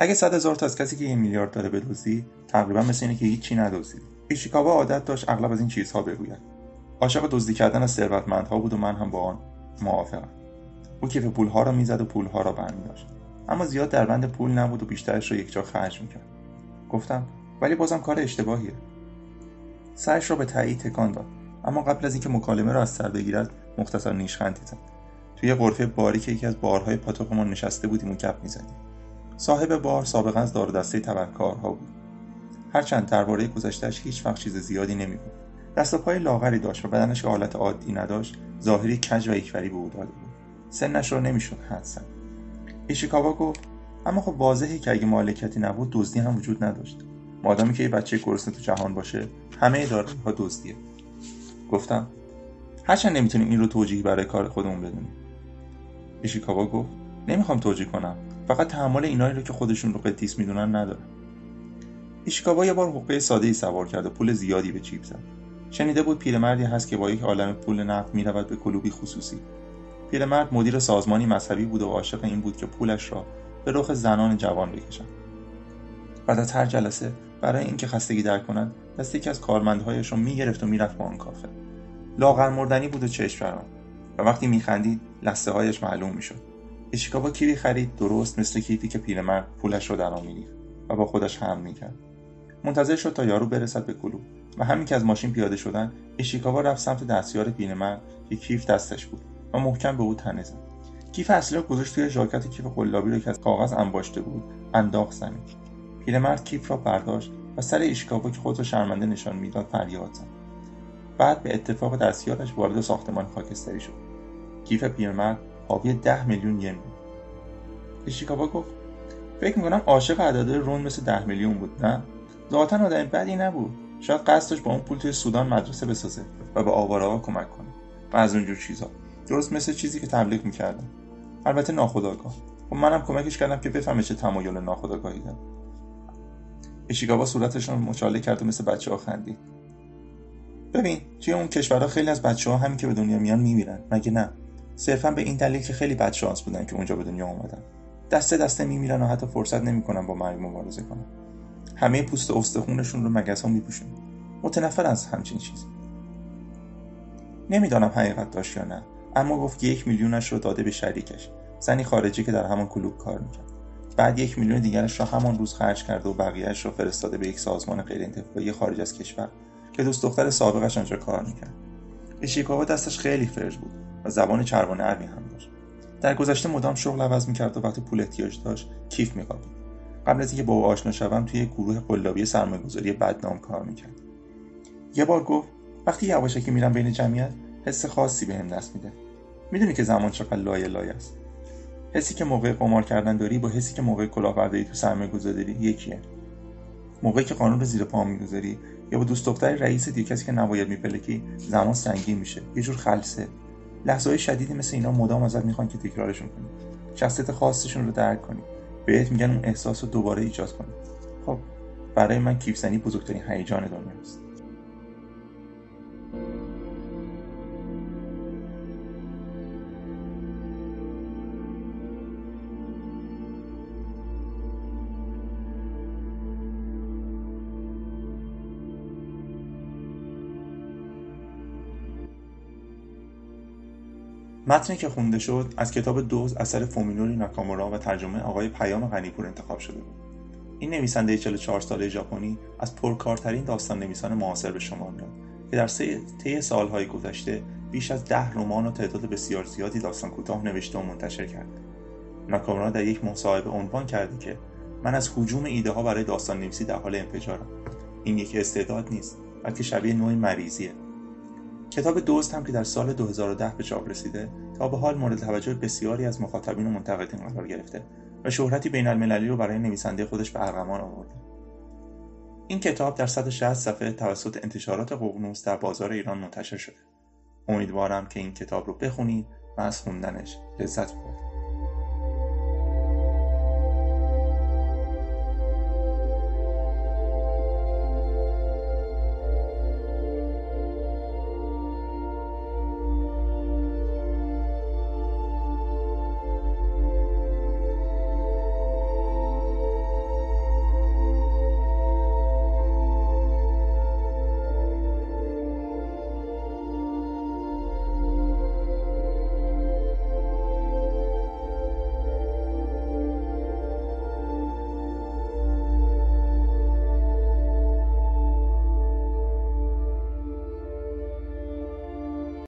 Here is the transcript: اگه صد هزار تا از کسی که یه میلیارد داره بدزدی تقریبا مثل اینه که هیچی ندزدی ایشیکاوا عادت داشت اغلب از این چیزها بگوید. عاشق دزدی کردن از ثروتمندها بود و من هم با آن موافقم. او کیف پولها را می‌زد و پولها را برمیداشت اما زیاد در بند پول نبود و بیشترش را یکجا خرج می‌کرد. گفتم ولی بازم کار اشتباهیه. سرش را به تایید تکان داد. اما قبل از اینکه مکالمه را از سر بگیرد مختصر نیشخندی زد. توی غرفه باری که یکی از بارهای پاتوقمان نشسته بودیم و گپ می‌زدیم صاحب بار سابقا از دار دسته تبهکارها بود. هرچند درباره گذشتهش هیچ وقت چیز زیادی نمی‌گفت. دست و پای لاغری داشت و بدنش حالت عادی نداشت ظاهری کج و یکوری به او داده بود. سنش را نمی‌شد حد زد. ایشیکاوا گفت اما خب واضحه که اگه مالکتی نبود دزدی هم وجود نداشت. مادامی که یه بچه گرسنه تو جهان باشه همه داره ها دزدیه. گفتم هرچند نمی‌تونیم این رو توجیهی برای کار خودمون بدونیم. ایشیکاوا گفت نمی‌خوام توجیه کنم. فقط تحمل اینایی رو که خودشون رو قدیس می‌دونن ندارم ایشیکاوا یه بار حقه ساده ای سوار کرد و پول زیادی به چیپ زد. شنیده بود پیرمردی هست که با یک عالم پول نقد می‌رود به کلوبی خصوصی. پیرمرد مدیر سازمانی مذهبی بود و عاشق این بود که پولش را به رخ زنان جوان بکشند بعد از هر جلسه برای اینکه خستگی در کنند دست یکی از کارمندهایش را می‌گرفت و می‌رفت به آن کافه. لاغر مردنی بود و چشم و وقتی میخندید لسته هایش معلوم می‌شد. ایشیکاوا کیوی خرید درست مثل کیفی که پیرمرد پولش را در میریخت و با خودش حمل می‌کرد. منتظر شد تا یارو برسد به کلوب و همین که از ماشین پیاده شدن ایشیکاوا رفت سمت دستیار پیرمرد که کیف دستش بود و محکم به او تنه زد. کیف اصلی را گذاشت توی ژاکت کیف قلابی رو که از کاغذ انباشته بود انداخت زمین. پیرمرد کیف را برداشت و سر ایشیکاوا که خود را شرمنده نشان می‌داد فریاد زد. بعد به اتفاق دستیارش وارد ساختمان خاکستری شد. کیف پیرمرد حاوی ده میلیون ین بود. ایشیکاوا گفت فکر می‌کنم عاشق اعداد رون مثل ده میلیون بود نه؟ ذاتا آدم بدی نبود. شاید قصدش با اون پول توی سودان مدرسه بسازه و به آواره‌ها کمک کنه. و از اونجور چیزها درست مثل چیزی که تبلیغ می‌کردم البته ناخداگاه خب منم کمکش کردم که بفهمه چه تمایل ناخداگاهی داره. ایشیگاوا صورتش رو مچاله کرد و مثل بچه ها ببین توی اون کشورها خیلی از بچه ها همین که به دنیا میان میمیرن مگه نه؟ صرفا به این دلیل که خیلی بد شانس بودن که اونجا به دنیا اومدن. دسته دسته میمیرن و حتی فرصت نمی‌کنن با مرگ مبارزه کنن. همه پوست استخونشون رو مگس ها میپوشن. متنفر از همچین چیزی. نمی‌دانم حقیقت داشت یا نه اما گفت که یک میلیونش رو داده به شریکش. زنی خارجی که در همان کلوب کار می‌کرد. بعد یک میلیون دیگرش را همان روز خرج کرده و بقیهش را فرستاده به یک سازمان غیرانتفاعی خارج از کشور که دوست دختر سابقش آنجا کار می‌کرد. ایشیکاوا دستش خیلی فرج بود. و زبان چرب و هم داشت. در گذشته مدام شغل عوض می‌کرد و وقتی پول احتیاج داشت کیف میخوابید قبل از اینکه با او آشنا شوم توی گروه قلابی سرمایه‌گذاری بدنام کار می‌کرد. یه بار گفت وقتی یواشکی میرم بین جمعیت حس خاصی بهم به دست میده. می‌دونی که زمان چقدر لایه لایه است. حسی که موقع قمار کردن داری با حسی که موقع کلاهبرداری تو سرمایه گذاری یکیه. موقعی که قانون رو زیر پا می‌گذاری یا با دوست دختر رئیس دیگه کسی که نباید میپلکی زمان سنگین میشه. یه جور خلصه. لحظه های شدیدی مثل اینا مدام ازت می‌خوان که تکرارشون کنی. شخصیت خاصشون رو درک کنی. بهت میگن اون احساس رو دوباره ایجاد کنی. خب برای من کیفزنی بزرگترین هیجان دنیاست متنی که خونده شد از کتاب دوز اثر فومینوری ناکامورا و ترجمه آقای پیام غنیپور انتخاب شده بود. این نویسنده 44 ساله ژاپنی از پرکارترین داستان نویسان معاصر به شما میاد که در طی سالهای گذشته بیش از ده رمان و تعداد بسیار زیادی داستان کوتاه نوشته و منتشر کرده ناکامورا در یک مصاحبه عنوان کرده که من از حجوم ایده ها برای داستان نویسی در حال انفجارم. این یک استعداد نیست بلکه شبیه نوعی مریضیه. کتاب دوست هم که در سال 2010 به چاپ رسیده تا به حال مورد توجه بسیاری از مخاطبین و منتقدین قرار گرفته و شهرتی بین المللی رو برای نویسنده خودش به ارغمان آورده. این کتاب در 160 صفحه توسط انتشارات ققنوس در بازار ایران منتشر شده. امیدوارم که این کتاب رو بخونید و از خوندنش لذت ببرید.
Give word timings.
اگه 0.00 0.14
صد 0.14 0.34
هزار 0.34 0.54
تا 0.54 0.66
از 0.66 0.76
کسی 0.76 0.96
که 0.96 1.04
یه 1.04 1.16
میلیارد 1.16 1.50
داره 1.50 1.68
بدزدی 1.68 2.26
تقریبا 2.48 2.82
مثل 2.82 3.06
اینه 3.06 3.18
که 3.18 3.24
هیچی 3.26 3.54
ندزدی 3.54 4.00
ایشیکاوا 4.28 4.72
عادت 4.72 5.04
داشت 5.04 5.28
اغلب 5.28 5.52
از 5.52 5.60
این 5.60 5.68
چیزها 5.68 6.02
بگوید. 6.02 6.38
عاشق 7.00 7.28
دزدی 7.30 7.54
کردن 7.54 7.82
از 7.82 7.90
ثروتمندها 7.90 8.58
بود 8.58 8.72
و 8.72 8.76
من 8.76 8.96
هم 8.96 9.10
با 9.10 9.22
آن 9.22 9.38
موافقم. 9.82 10.28
او 11.00 11.08
کیف 11.08 11.24
پولها 11.24 11.62
را 11.62 11.72
می‌زد 11.72 12.00
و 12.00 12.04
پولها 12.04 12.42
را 12.42 12.52
برمیداشت 12.52 13.06
اما 13.48 13.66
زیاد 13.66 13.88
در 13.88 14.06
بند 14.06 14.32
پول 14.32 14.50
نبود 14.50 14.82
و 14.82 14.86
بیشترش 14.86 15.32
را 15.32 15.38
یکجا 15.38 15.62
خرج 15.62 16.00
می‌کرد. 16.00 16.26
گفتم 16.90 17.26
ولی 17.60 17.74
بازم 17.74 17.98
کار 17.98 18.20
اشتباهیه. 18.20 18.72
سرش 19.94 20.30
را 20.30 20.36
به 20.36 20.44
تایید 20.44 20.78
تکان 20.78 21.12
داد. 21.12 21.26
اما 21.64 21.82
قبل 21.82 22.06
از 22.06 22.14
اینکه 22.14 22.28
مکالمه 22.28 22.72
را 22.72 22.82
از 22.82 22.90
سر 22.90 23.08
بگیرد 23.08 23.50
مختصر 23.78 24.12
نیشخندی 24.12 24.60
زد. 24.64 24.76
توی 25.36 25.54
غرفه 25.54 25.86
باری 25.86 26.20
که 26.20 26.32
یکی 26.32 26.46
از 26.46 26.60
بارهای 26.60 26.96
پاتوقمان 26.96 27.50
نشسته 27.50 27.88
بودیم 27.88 28.10
و 28.10 28.14
گپ 28.14 28.42
می‌زدیم 28.42 28.87
صاحب 29.38 29.76
بار 29.76 30.04
سابقا 30.04 30.40
از 30.40 30.52
دار 30.52 30.70
دسته 30.70 31.00
تبهکارها 31.00 31.70
بود. 31.70 31.88
هرچند 32.72 33.10
درباره 33.10 33.46
گذشتهش 33.46 34.00
هیچ 34.04 34.26
وقت 34.26 34.36
چیز 34.36 34.56
زیادی 34.56 34.94
نمی‌گفت. 34.94 35.38
دست 35.76 35.94
و 35.94 35.98
پای 35.98 36.18
لاغری 36.18 36.58
داشت 36.58 36.84
و 36.84 36.88
بدنش 36.88 37.24
حالت 37.24 37.56
عادی 37.56 37.92
نداشت 37.92 38.36
ظاهری 38.62 38.96
کج 38.96 39.28
و 39.28 39.34
یکوری 39.34 39.68
به 39.68 39.74
او 39.74 39.88
داده 39.88 40.06
بود. 40.06 40.28
سنش 40.70 41.12
را 41.12 41.20
نمی‌شد 41.20 41.56
حد 41.70 41.84
زد. 41.84 42.04
ایشیکاوا 42.86 43.32
گفت 43.32 43.60
اما 44.06 44.20
خب 44.20 44.34
واضحه 44.40 44.78
که 44.78 44.90
اگه 44.90 45.06
مالکتی 45.06 45.60
نبود 45.60 45.90
دزدی 45.92 46.20
هم 46.20 46.36
وجود 46.36 46.64
نداشت. 46.64 46.98
مادامی 47.42 47.72
که 47.72 47.82
یه 47.82 47.88
بچه 47.88 48.18
گرسنه 48.18 48.54
تو 48.54 48.60
جهان 48.60 48.94
باشه 48.94 49.26
همه 49.60 49.86
داره 49.86 50.08
ها 50.24 50.32
دزدیه. 50.32 50.76
گفتم 51.72 52.06
هرچند 52.84 53.16
نمی‌تونیم 53.16 53.50
این 53.50 53.60
رو 53.60 53.66
توجیهی 53.66 54.02
برای 54.02 54.24
کار 54.24 54.48
خودمون 54.48 54.80
بدونیم. 54.80 55.12
ایشیکاوا 56.22 56.66
گفت 56.66 56.88
نمی‌خوام 57.28 57.60
توجیه 57.60 57.86
کنم. 57.86 58.16
فقط 58.48 58.68
تحمل 58.68 59.04
اینایی 59.04 59.34
رو 59.34 59.42
که 59.42 59.52
خودشون 59.52 59.92
رو 59.92 60.00
قدیس 60.00 60.38
می‌دونن 60.38 60.76
ندارم 60.76 61.02
ایشیکاوا 62.24 62.66
یه 62.66 62.72
بار 62.72 62.90
حقه 62.92 63.18
ساده 63.18 63.46
ای 63.46 63.52
سوار 63.52 63.88
کرد 63.88 64.06
و 64.06 64.10
پول 64.10 64.32
زیادی 64.32 64.72
به 64.72 64.80
چیپ 64.80 65.04
زد. 65.04 65.18
شنیده 65.70 66.02
بود 66.02 66.18
پیرمردی 66.18 66.64
هست 66.64 66.88
که 66.88 66.96
با 66.96 67.10
یک 67.10 67.22
عالم 67.22 67.52
پول 67.52 67.82
نقد 67.82 68.14
می‌رود 68.14 68.46
به 68.46 68.56
کلوبی 68.56 68.90
خصوصی. 68.90 69.36
پیرمرد 70.10 70.54
مدیر 70.54 70.78
سازمانی 70.78 71.26
مذهبی 71.26 71.64
بود 71.64 71.82
و 71.82 71.88
عاشق 71.88 72.24
این 72.24 72.40
بود 72.40 72.56
که 72.56 72.66
پولش 72.66 73.12
را 73.12 73.24
به 73.64 73.72
رخ 73.72 73.94
زنان 73.94 74.36
جوان 74.36 74.72
بکشند 74.72 75.08
بعد 76.26 76.38
از 76.38 76.52
هر 76.52 76.66
جلسه 76.66 77.12
برای 77.40 77.64
اینکه 77.64 77.86
خستگی 77.86 78.22
در 78.22 78.38
کنند 78.38 78.74
دست 78.98 79.14
یکی 79.14 79.30
از 79.30 79.40
کارمندهایش 79.40 80.12
را 80.12 80.18
می‌گرفت 80.18 80.62
و 80.62 80.66
می‌رفت 80.66 80.98
به 80.98 81.04
آن 81.04 81.16
کافه. 81.16 81.48
لاغر 82.18 82.48
مردنی 82.48 82.88
بود 82.88 83.04
و 83.04 83.08
چشم 83.08 83.58
و 84.18 84.22
وقتی 84.22 84.46
میخندید 84.46 85.00
لسته 85.22 85.50
هایش 85.50 85.82
معلوم 85.82 86.10
می‌شد. 86.10 86.57
ایشیکاوا 86.90 87.30
کیوی 87.30 87.56
خرید 87.56 87.96
درست 87.96 88.38
مثل 88.38 88.60
کیفی 88.60 88.88
که 88.88 88.98
پیرمرد 88.98 89.46
پولش 89.62 89.90
را 89.90 89.96
در 89.96 90.20
میریخت 90.20 90.52
و 90.88 90.96
با 90.96 91.06
خودش 91.06 91.42
حمل 91.42 91.60
می‌کرد. 91.60 91.94
منتظر 92.64 92.96
شد 92.96 93.12
تا 93.12 93.24
یارو 93.24 93.46
برسد 93.46 93.86
به 93.86 93.94
کلوب 93.94 94.20
و 94.58 94.64
همین 94.64 94.84
که 94.84 94.94
از 94.94 95.04
ماشین 95.04 95.32
پیاده 95.32 95.56
شدن 95.56 95.92
ایشیکاوا 96.16 96.60
رفت 96.60 96.80
سمت 96.80 97.06
دستیار 97.06 97.50
پیرمرد 97.50 98.00
که 98.28 98.36
کیف 98.36 98.66
دستش 98.66 99.06
بود 99.06 99.20
و 99.52 99.58
محکم 99.58 99.96
به 99.96 100.02
او 100.02 100.14
تنه 100.14 100.42
زد. 100.42 100.54
کیف 101.12 101.30
اصلی 101.30 101.58
را 101.58 101.62
گذاشت 101.62 101.94
توی 101.94 102.10
ژاکت 102.10 102.50
کیف 102.50 102.66
قلابی 102.66 103.10
رو 103.10 103.18
که 103.18 103.30
از 103.30 103.40
کاغذ 103.40 103.72
انباشته 103.72 104.20
بود 104.20 104.42
انداخت 104.74 105.12
زمین. 105.12 105.40
پیرمرد 106.06 106.44
کیف 106.44 106.70
را 106.70 106.76
برداشت 106.76 107.32
و 107.56 107.62
سر 107.62 107.78
ایشیکاوا 107.78 108.30
که 108.30 108.40
خود 108.40 108.58
را 108.58 108.64
شرمنده 108.64 109.06
نشان 109.06 109.36
می‌داد 109.36 109.66
فریاد 109.72 110.10
زد. 110.12 110.26
بعد 111.18 111.42
به 111.42 111.54
اتفاق 111.54 111.96
دستیارش 111.96 112.54
وارد 112.56 112.80
ساختمان 112.80 113.26
خاکستری 113.26 113.80
شد. 113.80 113.92
کیف 114.64 114.84
پیرمرد 114.84 115.38
حاوی 115.68 115.94
ده 115.94 116.26
میلیون 116.26 116.60
ین 116.60 116.74
بود. 116.74 116.92
ایشیکاوا 118.06 118.46
گفت 118.46 118.70
فکر 119.40 119.58
می‌کنم 119.58 119.82
عاشق 119.86 120.20
اعداد 120.20 120.50
رون 120.50 120.80
مثل 120.80 121.04
ده 121.04 121.24
میلیون 121.24 121.54
بود 121.54 121.86
نه؟ 121.86 122.02
ذاتا 122.50 122.84
آدم 122.86 123.04
بدی 123.04 123.36
نبود. 123.36 123.70
شاید 124.00 124.20
قصدش 124.20 124.60
با 124.60 124.70
اون 124.70 124.80
پول 124.80 124.98
توی 124.98 125.12
سودان 125.12 125.46
مدرسه 125.46 125.86
بسازه 125.86 126.22
و 126.54 126.62
به 126.62 126.70
آواره‌ها 126.70 127.18
کمک 127.18 127.50
کنه. 127.50 127.68
و 128.12 128.16
از 128.16 128.34
اونجور 128.34 128.56
چیزها 128.56 128.90
درست 129.28 129.52
مثل 129.52 129.72
چیزی 129.72 130.00
که 130.00 130.06
تبلیغ 130.06 130.44
می‌کردم 130.44 130.84
البته 131.46 131.72
ناخداگاه 131.72 132.34
خب 132.70 132.76
منم 132.76 133.02
کمکش 133.02 133.38
کردم 133.38 133.60
که 133.60 133.70
بفهمه 133.70 134.02
چه 134.02 134.14
تمایل 134.14 134.58
ناخداگاهی 134.58 135.18
داره. 135.18 135.36
ایشیگاوا 136.88 137.24
صورتش 137.24 137.68
رو 137.68 137.76
مچاله 137.76 138.20
کرد 138.20 138.42
و 138.42 138.44
مثل 138.44 138.64
بچه 138.64 138.90
ها 138.90 139.00
ببین 140.74 141.00
توی 141.20 141.34
اون 141.34 141.48
کشورها 141.48 141.88
خیلی 141.88 142.10
از 142.10 142.22
بچه 142.22 142.50
ها 142.50 142.56
همین 142.56 142.76
که 142.76 142.86
به 142.86 142.94
دنیا 142.94 143.18
میان 143.18 143.40
میمیرن 143.40 143.78
مگه 143.90 144.10
نه؟ 144.10 144.30
صرفا 144.78 145.10
به 145.10 145.22
این 145.22 145.36
دلیل 145.36 145.62
که 145.62 145.72
خیلی 145.72 145.94
بد 145.94 146.12
شانس 146.12 146.42
بودن 146.42 146.64
که 146.64 146.74
اونجا 146.74 146.96
به 146.96 147.04
دنیا 147.04 147.26
اومدن. 147.26 147.58
دسته 148.10 148.36
دسته 148.36 148.64
میمیرن 148.64 149.02
و 149.02 149.06
حتی 149.06 149.26
فرصت 149.26 149.62
نمی‌کنن 149.62 150.06
با 150.06 150.14
مرگ 150.14 150.38
مبارزه 150.40 150.82
کنن. 150.82 151.04
همه 151.76 152.02
پوست 152.02 152.30
استخونشون 152.30 153.04
رو 153.04 153.10
مگس 153.10 153.42
ها 153.42 153.48
میپوشن. 153.48 153.86
متنفر 154.42 154.86
از 154.86 155.06
همچین 155.06 155.38
چیزی. 155.38 155.66
نمی‌دانم 157.50 157.92
حقیقت 157.94 158.30
داشت 158.30 158.56
یا 158.56 158.64
نه 158.64 158.82
اما 159.16 159.38
گفت 159.38 159.58
که 159.58 159.66
یک 159.66 159.88
میلیونش 159.88 160.32
رو 160.32 160.38
داده 160.38 160.62
به 160.62 160.70
شریکش. 160.70 161.28
زنی 161.60 161.84
خارجی 161.84 162.24
که 162.24 162.32
در 162.32 162.44
همان 162.44 162.66
کلوب 162.66 162.98
کار 162.98 163.18
می‌کرد. 163.18 163.44
بعد 163.96 164.18
یک 164.18 164.38
میلیون 164.38 164.60
دیگرش 164.60 165.00
را 165.00 165.06
همان 165.06 165.38
روز 165.38 165.54
خرج 165.54 165.84
کرده 165.84 166.08
و 166.08 166.12
بقیهش 166.12 166.64
را 166.64 166.70
فرستاده 166.70 167.18
به 167.18 167.28
یک 167.28 167.38
سازمان 167.40 167.82
غیرانتفاعی 167.82 168.52
خارج 168.52 168.80
از 168.80 168.94
کشور 168.94 169.28
که 169.72 169.82
دوست 169.82 170.02
دختر 170.02 170.30
سابقش 170.30 170.78
آنجا 170.78 170.96
کار 170.96 171.22
می‌کرد. 171.22 171.54
ایشیکاوا 172.20 172.64
دستش 172.64 172.98
خیلی 172.98 173.26
فرج 173.26 173.56
بود. 173.56 173.87
و 174.04 174.10
زبان 174.10 174.44
چرب 174.44 174.70
و 174.70 174.74
هم 174.74 175.28
داشت. 175.32 175.50
در 176.00 176.14
گذشته 176.14 176.48
مدام 176.48 176.74
شغل 176.74 177.00
عوض 177.00 177.28
می‌کرد 177.28 177.56
و 177.56 177.60
وقتی 177.60 177.80
پول 177.80 178.00
احتیاج 178.00 178.42
داشت 178.44 178.70
کیف 178.88 179.16
میخوابید 179.16 179.58
قبل 180.06 180.22
از 180.22 180.30
اینکه 180.30 180.42
با 180.42 180.52
او 180.52 180.64
آشنا 180.64 180.92
شوم 180.92 181.24
توی 181.24 181.46
گروه 181.46 181.80
قلابی 181.80 182.24
سرمایه‌گذاری 182.24 182.92
بدنام 182.92 183.38
کار 183.38 183.62
می‌کرد. 183.62 184.00
یه 184.94 185.04
بار 185.04 185.24
گفت 185.24 185.48
وقتی 185.86 186.06
یواشکی 186.06 186.50
میرم 186.50 186.72
بین 186.72 186.92
جمعیت 186.92 187.30
حس 187.64 187.86
خاصی 187.86 188.26
بهم 188.26 188.48
به 188.48 188.56
دست 188.56 188.74
میده. 188.74 188.92
می‌دونی 189.52 189.74
که 189.74 189.82
زمان 189.82 190.10
چقدر 190.10 190.36
لایه 190.36 190.66
لایه 190.66 190.90
است. 190.90 191.16
حسی 191.92 192.14
که 192.14 192.24
موقع 192.24 192.52
قمار 192.52 192.82
کردن 192.82 193.16
داری 193.16 193.38
با 193.38 193.48
حسی 193.48 193.74
که 193.74 193.82
موقع 193.82 194.06
کلاهبرداری 194.06 194.64
تو 194.64 194.74
سرمایه 194.74 195.10
گذاری 195.10 195.52
یکیه. 195.60 196.00
موقعی 197.02 197.24
که 197.24 197.34
قانون 197.34 197.58
رو 197.60 197.64
زیر 197.64 197.84
پا 197.84 198.04
می‌گذاری 198.04 198.58
یا 198.92 198.98
با 198.98 199.04
دوست 199.04 199.26
دختر 199.26 199.54
رئیس 199.54 199.88
دیگه 199.88 200.08
کسی 200.08 200.26
که 200.26 200.32
نباید 200.32 200.68
میپلکی 200.68 201.22
زمان 201.36 201.74
سنگین 201.74 202.18
میشه. 202.18 202.42
یه 202.56 202.62
جور 202.62 202.76
خلصه. 202.76 203.28
لحظه 203.86 204.10
های 204.10 204.18
شدیدی 204.18 204.54
مثل 204.54 204.76
اینا 204.76 204.92
مدام 204.92 205.22
ازت 205.22 205.44
می‌خوان 205.44 205.68
که 205.68 205.78
تکرارشون 205.78 206.28
کنی. 206.28 206.46
شخصیت 206.94 207.32
خاصشون 207.32 207.86
رو 207.86 207.92
درک 207.92 208.22
کنی. 208.22 208.42
بهت 208.86 209.12
میگن 209.12 209.30
اون 209.30 209.44
احساس 209.44 209.84
رو 209.84 209.90
دوباره 209.90 210.22
ایجاد 210.22 210.52
کنی. 210.52 210.68
خب 211.26 211.38
برای 211.94 212.18
من 212.18 212.38
کیفزنی 212.38 212.78
بزرگترین 212.78 213.22
هیجان 213.28 213.64
دنیاست 213.66 214.27
متنی 234.48 234.76
که 234.76 234.88
خونده 234.88 235.18
شد 235.18 235.54
از 235.56 235.70
کتاب 235.70 236.08
دوز 236.08 236.36
اثر 236.36 236.64
فومینوری 236.64 237.16
ناکامورا 237.16 237.70
و 237.70 237.78
ترجمه 237.78 238.20
آقای 238.20 238.48
پیام 238.48 238.86
غنیپور 238.86 239.26
انتخاب 239.26 239.58
شده 239.58 239.78
بود. 239.78 239.94
این 240.58 240.70
نویسنده 240.70 241.18
44 241.18 241.60
ساله 241.60 241.88
ژاپنی 241.88 242.38
از 242.58 242.76
پرکارترین 242.76 243.44
داستان 243.44 243.78
نویسان 243.78 244.14
معاصر 244.14 244.52
به 244.52 244.58
شما 244.58 244.90
میاد 244.90 245.08
که 245.50 245.56
در 245.56 245.66
طی 246.18 246.40
سالهای 246.40 246.86
گذشته 246.86 247.42
بیش 247.70 247.90
از 247.90 248.04
ده 248.04 248.30
رمان 248.30 248.66
و 248.66 248.70
تعداد 248.70 249.00
بسیار 249.00 249.44
زیادی 249.44 249.78
داستان 249.78 250.10
کوتاه 250.10 250.44
نوشته 250.44 250.78
و 250.78 250.82
منتشر 250.82 251.26
کرده 251.26 251.60
ناکامورا 252.28 252.70
در 252.70 252.84
یک 252.84 253.04
مصاحبه 253.04 253.50
عنوان 253.50 253.86
کرده 253.86 254.18
که 254.18 254.38
من 254.84 254.94
از 254.94 255.10
حجوم 255.16 255.44
ایده 255.44 255.70
ها 255.70 255.82
برای 255.82 256.04
داستان 256.04 256.40
نویسی 256.40 256.64
در 256.64 256.76
حال 256.76 256.94
انفجارم. 256.94 257.46
این 258.04 258.18
یک 258.18 258.36
استعداد 258.36 258.88
نیست 258.90 259.16
بلکه 259.44 259.62
شبیه 259.62 259.94
نوعی 259.94 260.14
مریضیه. 260.14 260.72
کتاب 261.70 262.00
دوست 262.00 262.34
هم 262.34 262.44
که 262.44 262.52
در 262.52 262.64
سال 262.64 262.92
2010 262.92 263.54
به 263.56 263.64
چاپ 263.64 263.88
رسیده 263.88 264.28
تا 264.58 264.68
به 264.68 264.76
حال 264.76 264.98
مورد 264.98 265.18
توجه 265.18 265.54
بسیاری 265.54 266.06
از 266.06 266.20
مخاطبین 266.20 266.66
و 266.66 266.70
منتقدین 266.70 267.28
قرار 267.28 267.48
گرفته 267.48 267.82
و 268.24 268.30
شهرتی 268.30 268.68
بین 268.68 268.86
المللی 268.86 269.28
رو 269.28 269.36
برای 269.36 269.58
نویسنده 269.58 270.06
خودش 270.06 270.30
به 270.30 270.46
ارغمان 270.46 270.80
آورده. 270.80 271.14
این 272.48 272.60
کتاب 272.60 272.94
در 272.94 273.06
160 273.06 273.54
صفحه 273.54 273.92
توسط 273.92 274.38
انتشارات 274.42 274.92
ققنوس 274.92 275.44
در 275.44 275.56
بازار 275.56 275.92
ایران 275.92 276.18
منتشر 276.18 276.56
شده. 276.56 276.76
امیدوارم 277.48 278.06
که 278.06 278.20
این 278.20 278.34
کتاب 278.34 278.66
رو 278.66 278.74
بخونید 278.74 279.26
و 279.58 279.60
از 279.60 279.80
خوندنش 279.80 280.38
لذت 280.60 280.92
ببرید. 280.92 281.27